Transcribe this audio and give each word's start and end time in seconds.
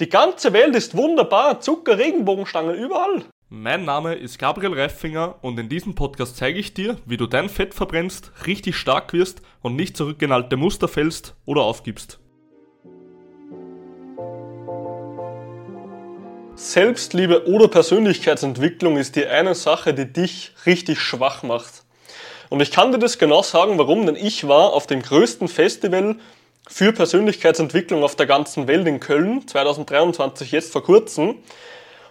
Die 0.00 0.08
ganze 0.08 0.52
Welt 0.52 0.76
ist 0.76 0.96
wunderbar, 0.96 1.60
Zucker, 1.60 1.98
Regenbogenstangen 1.98 2.76
überall. 2.76 3.24
Mein 3.48 3.84
Name 3.84 4.14
ist 4.14 4.38
Gabriel 4.38 4.72
Reifinger 4.72 5.34
und 5.42 5.58
in 5.58 5.68
diesem 5.68 5.96
Podcast 5.96 6.36
zeige 6.36 6.60
ich 6.60 6.72
dir, 6.72 6.98
wie 7.04 7.16
du 7.16 7.26
dein 7.26 7.48
Fett 7.48 7.74
verbrennst, 7.74 8.30
richtig 8.46 8.76
stark 8.76 9.12
wirst 9.12 9.42
und 9.60 9.74
nicht 9.74 9.96
zurückgenalte 9.96 10.56
Muster 10.56 10.86
fällst 10.86 11.34
oder 11.46 11.62
aufgibst. 11.62 12.20
Selbstliebe 16.54 17.48
oder 17.48 17.66
Persönlichkeitsentwicklung 17.66 18.98
ist 18.98 19.16
die 19.16 19.26
eine 19.26 19.56
Sache, 19.56 19.94
die 19.94 20.12
dich 20.12 20.52
richtig 20.64 21.00
schwach 21.00 21.42
macht. 21.42 21.82
Und 22.50 22.60
ich 22.60 22.70
kann 22.70 22.92
dir 22.92 23.00
das 23.00 23.18
genau 23.18 23.42
sagen, 23.42 23.78
warum, 23.78 24.06
denn 24.06 24.14
ich 24.14 24.46
war 24.46 24.74
auf 24.74 24.86
dem 24.86 25.02
größten 25.02 25.48
Festival 25.48 26.20
für 26.68 26.92
Persönlichkeitsentwicklung 26.92 28.04
auf 28.04 28.14
der 28.14 28.26
ganzen 28.26 28.68
Welt 28.68 28.86
in 28.86 29.00
Köln 29.00 29.48
2023, 29.48 30.52
jetzt 30.52 30.70
vor 30.70 30.84
kurzem. 30.84 31.36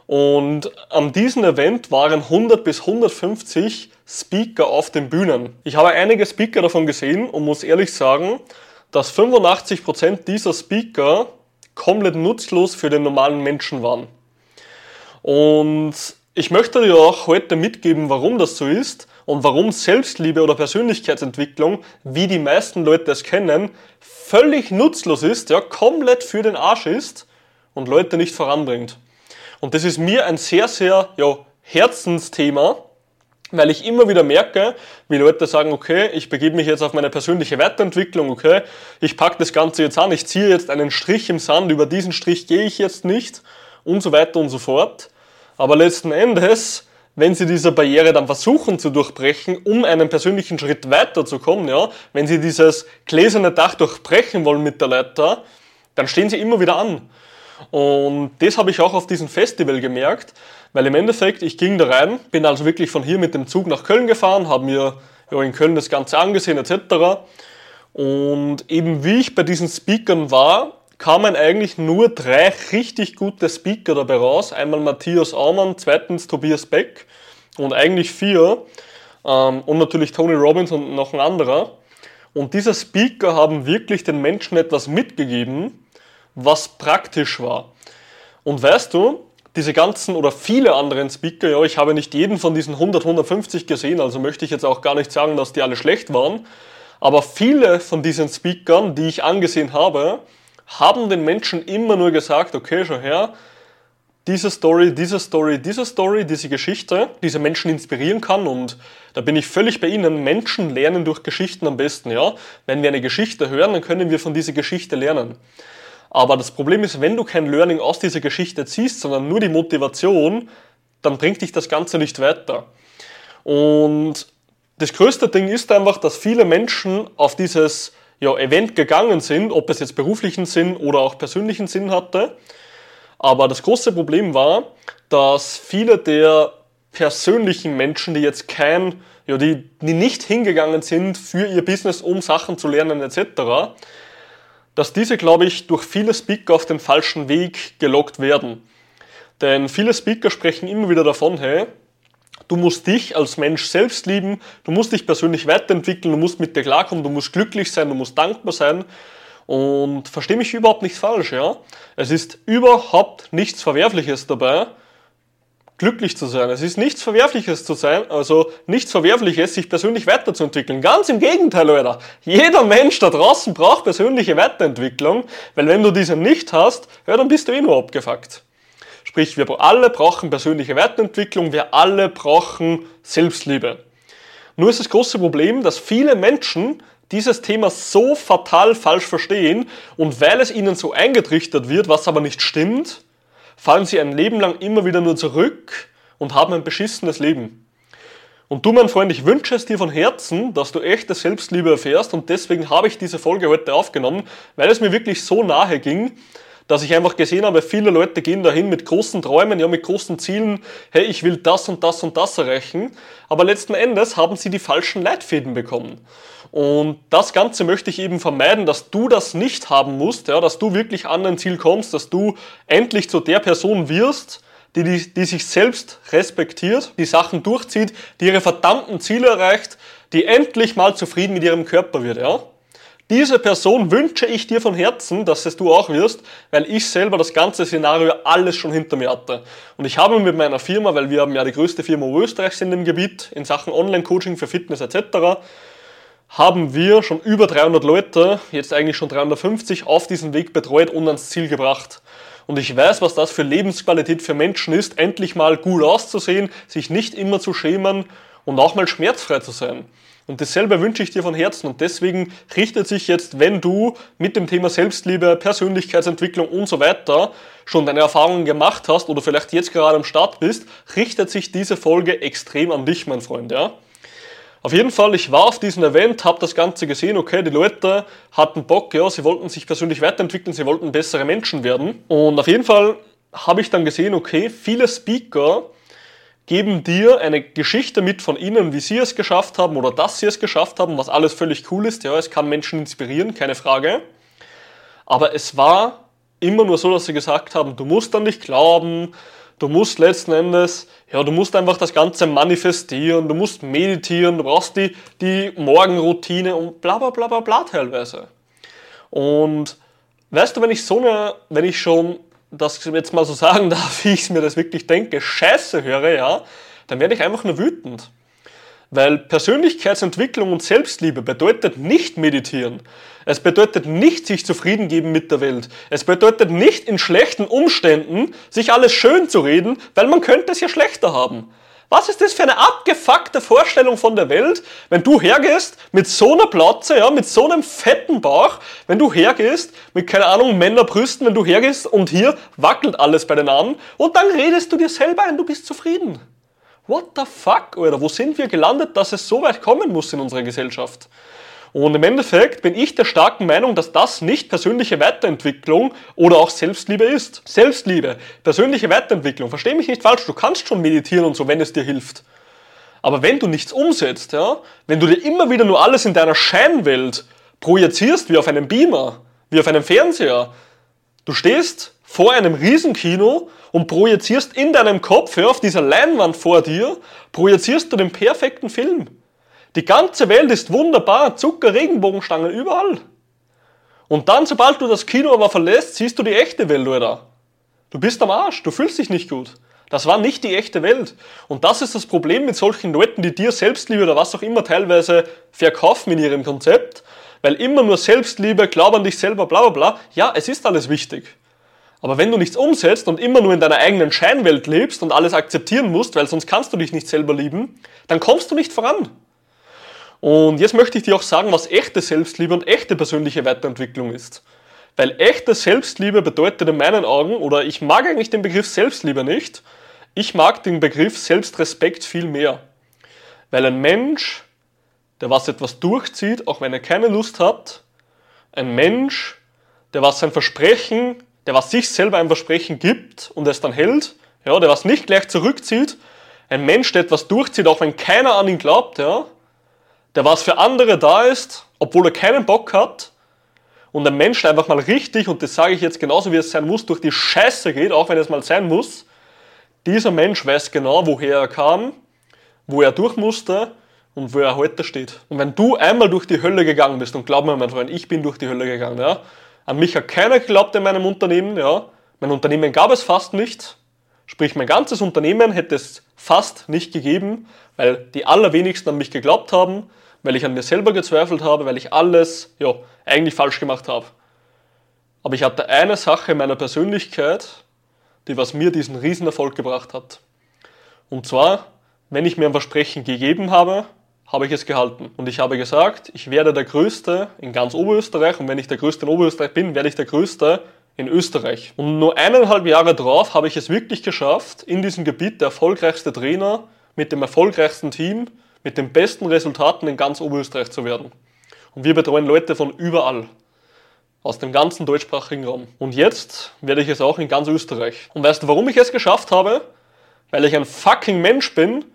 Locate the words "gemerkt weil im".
59.82-60.94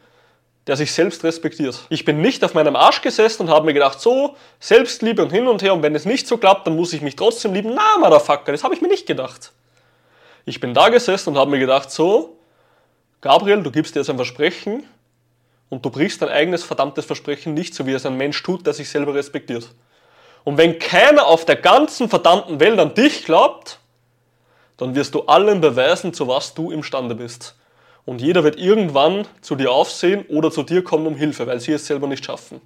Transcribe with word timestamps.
der 0.67 0.79
sich 0.79 0.93
selbst 0.93 1.25
respektiert. 1.25 1.79
Ich 1.91 2.07
bin 2.07 2.23
nicht 2.23 2.43
auf 2.43 2.55
meinem 2.55 2.75
Arsch 2.75 3.03
gesessen 3.03 3.43
und 3.43 3.49
habe 3.51 3.67
mir 3.67 3.75
gedacht, 3.75 4.01
so, 4.01 4.35
Selbstliebe 4.59 5.23
und 5.23 5.31
hin 5.31 5.49
und 5.49 5.61
her 5.61 5.75
und 5.75 5.83
wenn 5.83 5.95
es 5.95 6.07
nicht 6.07 6.27
so 6.27 6.39
klappt, 6.39 6.67
dann 6.67 6.75
muss 6.75 6.95
ich 6.95 7.03
mich 7.03 7.17
trotzdem 7.17 7.53
lieben. 7.53 7.75
Na, 7.75 7.99
Motherfucker, 7.99 8.51
das 8.51 8.65
habe 8.65 8.75
ich 8.75 8.81
mir 8.81 8.89
nicht 8.89 9.07
gedacht. 9.07 9.53
Ich 10.47 10.59
bin 10.59 10.73
da 10.73 10.89
gesessen 10.89 11.35
und 11.35 11.37
habe 11.37 11.51
mir 11.51 11.59
gedacht, 11.59 11.91
so, 11.91 12.39
Gabriel, 13.21 13.63
du 13.63 13.71
gibst 13.71 13.95
dir 13.95 14.01
jetzt 14.01 14.09
ein 14.09 14.17
Versprechen, 14.17 14.85
und 15.73 15.87
du 15.87 15.89
brichst 15.89 16.21
dein 16.21 16.29
eigenes 16.29 16.65
verdammtes 16.65 17.07
Versprechen 17.07 17.55
nicht, 17.55 17.75
so 17.75 17.87
wie 17.87 17.95
es 17.95 18.05
ein 18.05 18.19
Mensch 18.19 18.43
tut, 18.43 18.67
der 18.67 18.75
sich 18.75 18.91
selber 18.91 19.15
respektiert. 19.15 19.71
Und 20.45 20.59
wenn 20.59 20.79
keiner 20.79 21.25
auf 21.25 21.47
der 21.47 21.57
ganzen 21.57 22.11
verdammten 22.11 22.61
Welt 22.61 22.79
an 22.79 22.93
dich 22.93 23.25
glaubt, 23.25 23.79
dann 24.77 24.95
wirst 24.95 25.15
du 25.15 25.23
allen 25.23 25.63
beweisen, 25.63 26.13
zu 26.13 26.29
was 26.29 26.53
du 26.53 26.71
imstande 26.71 27.15
bist. 27.15 27.57
Und 28.05 28.21
jeder 28.21 28.45
wird 28.45 28.59
irgendwann 28.59 29.27
zu 29.41 29.57
dir 29.57 29.73
aufsehen 29.73 30.27
oder 30.29 30.51
zu 30.51 30.63
dir 30.63 30.85
kommen 30.85 31.07
um 31.07 31.17
Hilfe, 31.17 31.47
weil 31.47 31.59
sie 31.59 31.73
es 31.73 31.87
selber 31.87 32.07
nicht 32.07 32.27
schaffen. 32.27 32.61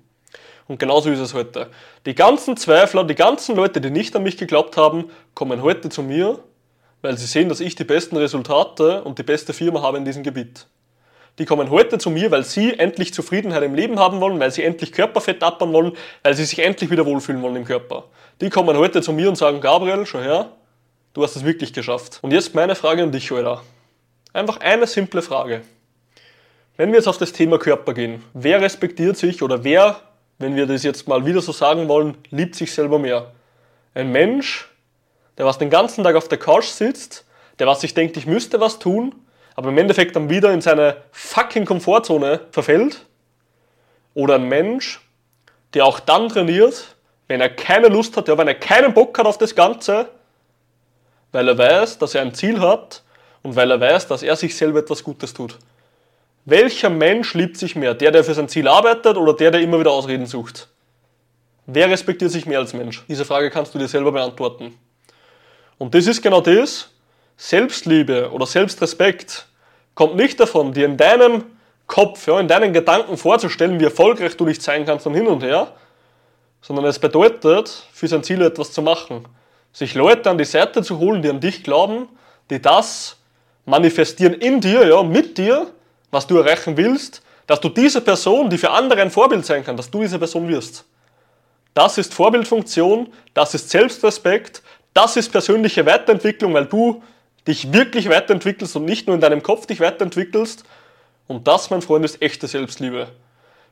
Und 0.66 0.80
genauso 0.80 1.08
ist 1.08 1.20
es 1.20 1.32
heute. 1.32 1.70
Die 2.06 2.14
ganzen 2.16 2.56
Zweifler, 2.56 3.04
die 3.04 3.14
ganzen 3.14 3.54
Leute, 3.54 3.80
die 3.80 3.90
nicht 3.90 4.16
an 4.16 4.24
mich 4.24 4.36
geglaubt 4.36 4.76
haben, 4.76 5.12
kommen 5.32 5.62
heute 5.62 5.90
zu 5.90 6.02
mir, 6.02 6.40
weil 7.02 7.16
sie 7.16 7.26
sehen, 7.26 7.48
dass 7.48 7.60
ich 7.60 7.76
die 7.76 7.84
besten 7.84 8.16
Resultate 8.16 9.04
und 9.04 9.20
die 9.20 9.22
beste 9.22 9.52
Firma 9.52 9.80
habe 9.80 9.96
in 9.96 10.04
diesem 10.04 10.24
Gebiet. 10.24 10.66
Die 11.38 11.44
kommen 11.44 11.70
heute 11.70 11.98
zu 11.98 12.10
mir, 12.10 12.30
weil 12.30 12.44
sie 12.44 12.78
endlich 12.78 13.12
Zufriedenheit 13.12 13.62
im 13.62 13.74
Leben 13.74 13.98
haben 13.98 14.20
wollen, 14.20 14.40
weil 14.40 14.50
sie 14.50 14.64
endlich 14.64 14.92
Körperfett 14.92 15.42
abbauen 15.42 15.72
wollen, 15.72 15.92
weil 16.22 16.34
sie 16.34 16.44
sich 16.44 16.58
endlich 16.60 16.90
wieder 16.90 17.04
wohlfühlen 17.04 17.42
wollen 17.42 17.56
im 17.56 17.64
Körper. 17.64 18.04
Die 18.40 18.50
kommen 18.50 18.76
heute 18.76 19.02
zu 19.02 19.12
mir 19.12 19.28
und 19.28 19.36
sagen, 19.36 19.60
Gabriel, 19.60 20.06
schau 20.06 20.20
her, 20.20 20.50
du 21.12 21.22
hast 21.22 21.36
es 21.36 21.44
wirklich 21.44 21.72
geschafft. 21.72 22.18
Und 22.22 22.32
jetzt 22.32 22.54
meine 22.54 22.74
Frage 22.74 23.02
an 23.02 23.12
dich, 23.12 23.30
Alter. 23.32 23.62
Einfach 24.32 24.60
eine 24.60 24.86
simple 24.86 25.22
Frage. 25.22 25.62
Wenn 26.76 26.90
wir 26.90 26.96
jetzt 26.96 27.08
auf 27.08 27.18
das 27.18 27.32
Thema 27.32 27.58
Körper 27.58 27.94
gehen, 27.94 28.22
wer 28.34 28.60
respektiert 28.60 29.16
sich 29.16 29.42
oder 29.42 29.64
wer, 29.64 30.00
wenn 30.38 30.56
wir 30.56 30.66
das 30.66 30.82
jetzt 30.82 31.08
mal 31.08 31.24
wieder 31.24 31.40
so 31.40 31.52
sagen 31.52 31.88
wollen, 31.88 32.16
liebt 32.30 32.54
sich 32.54 32.72
selber 32.72 32.98
mehr? 32.98 33.32
Ein 33.94 34.12
Mensch, 34.12 34.68
der 35.38 35.46
was 35.46 35.56
den 35.56 35.70
ganzen 35.70 36.04
Tag 36.04 36.16
auf 36.16 36.28
der 36.28 36.36
Couch 36.36 36.66
sitzt, 36.66 37.24
der 37.58 37.66
was 37.66 37.80
sich 37.80 37.94
denkt, 37.94 38.18
ich 38.18 38.26
müsste 38.26 38.60
was 38.60 38.78
tun, 38.78 39.14
aber 39.56 39.70
im 39.70 39.78
Endeffekt 39.78 40.14
dann 40.14 40.30
wieder 40.30 40.52
in 40.52 40.60
seine 40.60 40.98
fucking 41.10 41.64
Komfortzone 41.64 42.40
verfällt? 42.50 43.04
Oder 44.14 44.36
ein 44.36 44.48
Mensch, 44.48 45.00
der 45.74 45.86
auch 45.86 45.98
dann 45.98 46.28
trainiert, 46.28 46.96
wenn 47.26 47.40
er 47.40 47.48
keine 47.48 47.88
Lust 47.88 48.16
hat, 48.16 48.28
ja, 48.28 48.38
wenn 48.38 48.48
er 48.48 48.54
keinen 48.54 48.94
Bock 48.94 49.18
hat 49.18 49.26
auf 49.26 49.38
das 49.38 49.54
Ganze, 49.54 50.08
weil 51.32 51.48
er 51.48 51.58
weiß, 51.58 51.98
dass 51.98 52.14
er 52.14 52.22
ein 52.22 52.34
Ziel 52.34 52.60
hat 52.60 53.02
und 53.42 53.56
weil 53.56 53.70
er 53.70 53.80
weiß, 53.80 54.06
dass 54.06 54.22
er 54.22 54.36
sich 54.36 54.54
selber 54.54 54.80
etwas 54.80 55.02
Gutes 55.02 55.34
tut. 55.34 55.58
Welcher 56.44 56.90
Mensch 56.90 57.34
liebt 57.34 57.56
sich 57.56 57.74
mehr? 57.74 57.94
Der, 57.94 58.12
der 58.12 58.22
für 58.22 58.34
sein 58.34 58.48
Ziel 58.48 58.68
arbeitet 58.68 59.16
oder 59.16 59.32
der, 59.32 59.50
der 59.50 59.60
immer 59.60 59.80
wieder 59.80 59.90
Ausreden 59.90 60.26
sucht? 60.26 60.68
Wer 61.66 61.90
respektiert 61.90 62.30
sich 62.30 62.46
mehr 62.46 62.60
als 62.60 62.72
Mensch? 62.74 63.04
Diese 63.08 63.24
Frage 63.24 63.50
kannst 63.50 63.74
du 63.74 63.78
dir 63.78 63.88
selber 63.88 64.12
beantworten. 64.12 64.78
Und 65.78 65.94
das 65.94 66.06
ist 66.06 66.22
genau 66.22 66.40
das. 66.40 66.90
Selbstliebe 67.36 68.30
oder 68.30 68.46
Selbstrespekt 68.46 69.46
kommt 69.94 70.16
nicht 70.16 70.40
davon, 70.40 70.72
dir 70.72 70.86
in 70.86 70.96
deinem 70.96 71.44
Kopf, 71.86 72.26
ja, 72.26 72.40
in 72.40 72.48
deinen 72.48 72.72
Gedanken 72.72 73.16
vorzustellen, 73.16 73.78
wie 73.78 73.84
erfolgreich 73.84 74.36
du 74.36 74.44
nicht 74.44 74.62
sein 74.62 74.84
kannst 74.84 75.06
und 75.06 75.14
hin 75.14 75.26
und 75.26 75.42
her, 75.42 75.72
sondern 76.62 76.84
es 76.86 76.98
bedeutet, 76.98 77.68
für 77.92 78.08
sein 78.08 78.22
Ziel 78.22 78.42
etwas 78.42 78.72
zu 78.72 78.82
machen. 78.82 79.26
Sich 79.72 79.94
Leute 79.94 80.30
an 80.30 80.38
die 80.38 80.44
Seite 80.44 80.82
zu 80.82 80.98
holen, 80.98 81.22
die 81.22 81.30
an 81.30 81.40
dich 81.40 81.62
glauben, 81.62 82.08
die 82.50 82.60
das 82.60 83.16
manifestieren 83.64 84.34
in 84.34 84.60
dir, 84.60 84.86
ja, 84.86 85.02
mit 85.02 85.38
dir 85.38 85.68
was 86.10 86.26
du 86.26 86.38
erreichen 86.38 86.76
willst, 86.76 87.22
dass 87.46 87.60
du 87.60 87.68
diese 87.68 88.00
Person, 88.00 88.50
die 88.50 88.58
für 88.58 88.70
andere 88.70 89.02
ein 89.02 89.10
Vorbild 89.10 89.44
sein 89.44 89.64
kann, 89.64 89.76
dass 89.76 89.90
du 89.90 90.00
diese 90.00 90.18
Person 90.18 90.48
wirst. 90.48 90.84
Das 91.74 91.98
ist 91.98 92.14
Vorbildfunktion, 92.14 93.12
das 93.34 93.54
ist 93.54 93.68
Selbstrespekt, 93.70 94.62
das 94.94 95.16
ist 95.16 95.30
persönliche 95.30 95.84
Weiterentwicklung, 95.84 96.54
weil 96.54 96.64
du 96.64 97.02
dich 97.46 97.72
wirklich 97.72 98.08
weiterentwickelst 98.08 98.74
und 98.76 98.84
nicht 98.84 99.06
nur 99.06 99.14
in 99.14 99.20
deinem 99.20 99.42
Kopf 99.42 99.66
dich 99.66 99.80
weiterentwickelst. 99.80 100.64
Und 101.26 101.46
das, 101.48 101.70
mein 101.70 101.82
Freund, 101.82 102.04
ist 102.04 102.22
echte 102.22 102.46
Selbstliebe. 102.46 103.08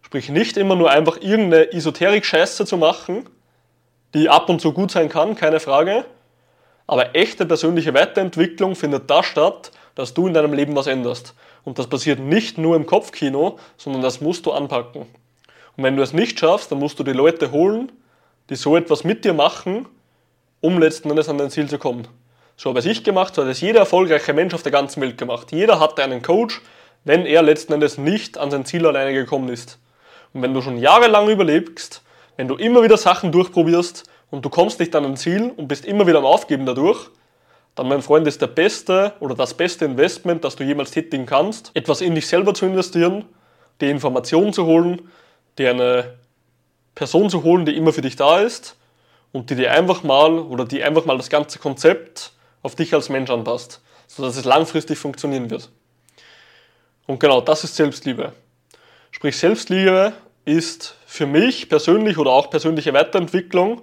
Sprich, 0.02 0.28
nicht 0.28 0.56
immer 0.56 0.76
nur 0.76 0.90
einfach 0.90 1.18
irgendeine 1.20 1.72
Esoterik-Scheiße 1.72 2.66
zu 2.66 2.76
machen, 2.76 3.28
die 4.12 4.28
ab 4.28 4.48
und 4.48 4.60
zu 4.60 4.72
gut 4.72 4.90
sein 4.90 5.08
kann, 5.08 5.34
keine 5.34 5.60
Frage. 5.60 6.04
Aber 6.86 7.16
echte 7.16 7.46
persönliche 7.46 7.94
Weiterentwicklung 7.94 8.76
findet 8.76 9.10
da 9.10 9.22
statt, 9.22 9.72
dass 9.94 10.14
du 10.14 10.26
in 10.26 10.34
deinem 10.34 10.52
Leben 10.52 10.76
was 10.76 10.86
änderst. 10.86 11.34
Und 11.64 11.78
das 11.78 11.86
passiert 11.86 12.18
nicht 12.18 12.58
nur 12.58 12.76
im 12.76 12.86
Kopfkino, 12.86 13.58
sondern 13.76 14.02
das 14.02 14.20
musst 14.20 14.44
du 14.46 14.52
anpacken. 14.52 15.02
Und 15.76 15.84
wenn 15.84 15.96
du 15.96 16.02
es 16.02 16.12
nicht 16.12 16.38
schaffst, 16.38 16.70
dann 16.70 16.78
musst 16.78 16.98
du 16.98 17.04
die 17.04 17.12
Leute 17.12 17.50
holen, 17.50 17.90
die 18.50 18.56
so 18.56 18.76
etwas 18.76 19.04
mit 19.04 19.24
dir 19.24 19.32
machen, 19.32 19.86
um 20.60 20.78
letzten 20.78 21.10
Endes 21.10 21.28
an 21.28 21.38
dein 21.38 21.50
Ziel 21.50 21.68
zu 21.68 21.78
kommen. 21.78 22.06
So 22.56 22.70
habe 22.70 22.80
ich 22.80 23.02
gemacht, 23.02 23.34
so 23.34 23.42
hat 23.42 23.50
es 23.50 23.60
jeder 23.60 23.80
erfolgreiche 23.80 24.32
Mensch 24.32 24.54
auf 24.54 24.62
der 24.62 24.72
ganzen 24.72 25.00
Welt 25.02 25.18
gemacht. 25.18 25.50
Jeder 25.50 25.80
hatte 25.80 26.04
einen 26.04 26.22
Coach, 26.22 26.62
wenn 27.04 27.26
er 27.26 27.42
letzten 27.42 27.72
Endes 27.72 27.98
nicht 27.98 28.38
an 28.38 28.50
sein 28.50 28.64
Ziel 28.64 28.86
alleine 28.86 29.12
gekommen 29.12 29.48
ist. 29.48 29.78
Und 30.32 30.42
wenn 30.42 30.54
du 30.54 30.62
schon 30.62 30.78
jahrelang 30.78 31.28
überlebst, 31.28 32.02
wenn 32.36 32.48
du 32.48 32.56
immer 32.56 32.82
wieder 32.82 32.96
Sachen 32.96 33.32
durchprobierst 33.32 34.04
und 34.30 34.44
du 34.44 34.50
kommst 34.50 34.80
nicht 34.80 34.94
an 34.94 35.04
ein 35.04 35.16
Ziel 35.16 35.52
und 35.56 35.68
bist 35.68 35.84
immer 35.84 36.06
wieder 36.06 36.18
am 36.18 36.24
Aufgeben 36.24 36.64
dadurch, 36.64 37.10
dann, 37.74 37.88
mein 37.88 38.02
Freund, 38.02 38.26
ist 38.26 38.40
der 38.40 38.46
beste 38.46 39.14
oder 39.18 39.34
das 39.34 39.54
beste 39.54 39.84
Investment, 39.84 40.44
das 40.44 40.54
du 40.54 40.62
jemals 40.62 40.92
tätigen 40.92 41.26
kannst, 41.26 41.72
etwas 41.74 42.00
in 42.00 42.14
dich 42.14 42.26
selber 42.26 42.54
zu 42.54 42.66
investieren, 42.66 43.24
die 43.80 43.90
Informationen 43.90 44.52
zu 44.52 44.64
holen, 44.64 45.08
dir 45.58 45.70
eine 45.70 46.14
Person 46.94 47.30
zu 47.30 47.42
holen, 47.42 47.66
die 47.66 47.76
immer 47.76 47.92
für 47.92 48.02
dich 48.02 48.14
da 48.14 48.38
ist 48.38 48.76
und 49.32 49.50
die 49.50 49.56
dir 49.56 49.72
einfach 49.72 50.04
mal 50.04 50.38
oder 50.38 50.64
die 50.64 50.84
einfach 50.84 51.04
mal 51.04 51.16
das 51.16 51.30
ganze 51.30 51.58
Konzept 51.58 52.32
auf 52.64 52.74
dich 52.74 52.92
als 52.94 53.10
Mensch 53.10 53.30
anpasst, 53.30 53.80
sodass 54.08 54.36
es 54.36 54.44
langfristig 54.44 54.98
funktionieren 54.98 55.50
wird. 55.50 55.70
Und 57.06 57.20
genau 57.20 57.40
das 57.40 57.62
ist 57.62 57.76
Selbstliebe. 57.76 58.32
Sprich, 59.12 59.36
Selbstliebe 59.36 60.14
ist 60.46 60.96
für 61.06 61.26
mich 61.26 61.68
persönlich 61.68 62.18
oder 62.18 62.30
auch 62.30 62.50
persönliche 62.50 62.92
Weiterentwicklung 62.94 63.82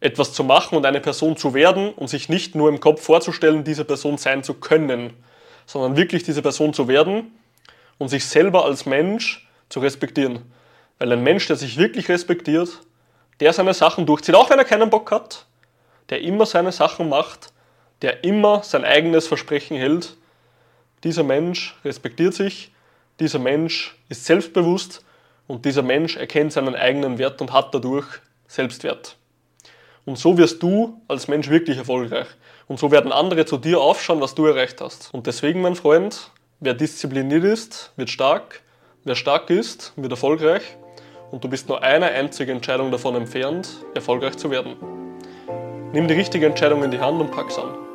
etwas 0.00 0.32
zu 0.32 0.44
machen 0.44 0.76
und 0.76 0.86
eine 0.86 1.00
Person 1.00 1.36
zu 1.36 1.52
werden 1.52 1.92
und 1.92 2.08
sich 2.08 2.28
nicht 2.28 2.54
nur 2.54 2.68
im 2.68 2.78
Kopf 2.80 3.02
vorzustellen, 3.02 3.64
diese 3.64 3.84
Person 3.84 4.18
sein 4.18 4.44
zu 4.44 4.54
können, 4.54 5.12
sondern 5.66 5.96
wirklich 5.96 6.22
diese 6.22 6.42
Person 6.42 6.72
zu 6.72 6.86
werden 6.86 7.32
und 7.98 8.08
sich 8.08 8.24
selber 8.24 8.64
als 8.64 8.86
Mensch 8.86 9.48
zu 9.68 9.80
respektieren. 9.80 10.42
Weil 10.98 11.12
ein 11.12 11.24
Mensch, 11.24 11.48
der 11.48 11.56
sich 11.56 11.76
wirklich 11.76 12.08
respektiert, 12.08 12.68
der 13.40 13.52
seine 13.52 13.74
Sachen 13.74 14.06
durchzieht, 14.06 14.36
auch 14.36 14.48
wenn 14.48 14.58
er 14.58 14.64
keinen 14.64 14.90
Bock 14.90 15.10
hat, 15.10 15.46
der 16.08 16.20
immer 16.20 16.46
seine 16.46 16.70
Sachen 16.70 17.08
macht, 17.08 17.52
der 18.02 18.24
immer 18.24 18.62
sein 18.62 18.84
eigenes 18.84 19.26
Versprechen 19.26 19.76
hält, 19.76 20.16
dieser 21.04 21.22
Mensch 21.22 21.76
respektiert 21.84 22.34
sich, 22.34 22.72
dieser 23.20 23.38
Mensch 23.38 23.96
ist 24.08 24.24
selbstbewusst 24.24 25.04
und 25.46 25.64
dieser 25.64 25.82
Mensch 25.82 26.16
erkennt 26.16 26.52
seinen 26.52 26.74
eigenen 26.74 27.18
Wert 27.18 27.40
und 27.40 27.52
hat 27.52 27.74
dadurch 27.74 28.06
Selbstwert. 28.46 29.16
Und 30.04 30.18
so 30.18 30.38
wirst 30.38 30.62
du 30.62 31.00
als 31.08 31.28
Mensch 31.28 31.48
wirklich 31.48 31.78
erfolgreich. 31.78 32.26
Und 32.68 32.78
so 32.78 32.90
werden 32.90 33.12
andere 33.12 33.44
zu 33.44 33.56
dir 33.56 33.80
aufschauen, 33.80 34.20
was 34.20 34.34
du 34.34 34.46
erreicht 34.46 34.80
hast. 34.80 35.12
Und 35.12 35.26
deswegen, 35.26 35.62
mein 35.62 35.74
Freund, 35.74 36.30
wer 36.60 36.74
diszipliniert 36.74 37.44
ist, 37.44 37.92
wird 37.96 38.10
stark. 38.10 38.60
Wer 39.04 39.14
stark 39.14 39.50
ist, 39.50 39.92
wird 39.96 40.10
erfolgreich. 40.12 40.62
Und 41.30 41.42
du 41.44 41.48
bist 41.48 41.68
nur 41.68 41.82
eine 41.82 42.06
einzige 42.06 42.52
Entscheidung 42.52 42.90
davon 42.90 43.16
entfernt, 43.16 43.68
erfolgreich 43.94 44.36
zu 44.36 44.50
werden. 44.50 44.76
Nimm 45.92 46.08
die 46.08 46.14
richtige 46.14 46.46
Entscheidung 46.46 46.82
in 46.84 46.90
die 46.90 47.00
Hand 47.00 47.20
und 47.20 47.30
pack's 47.30 47.58
an. 47.58 47.85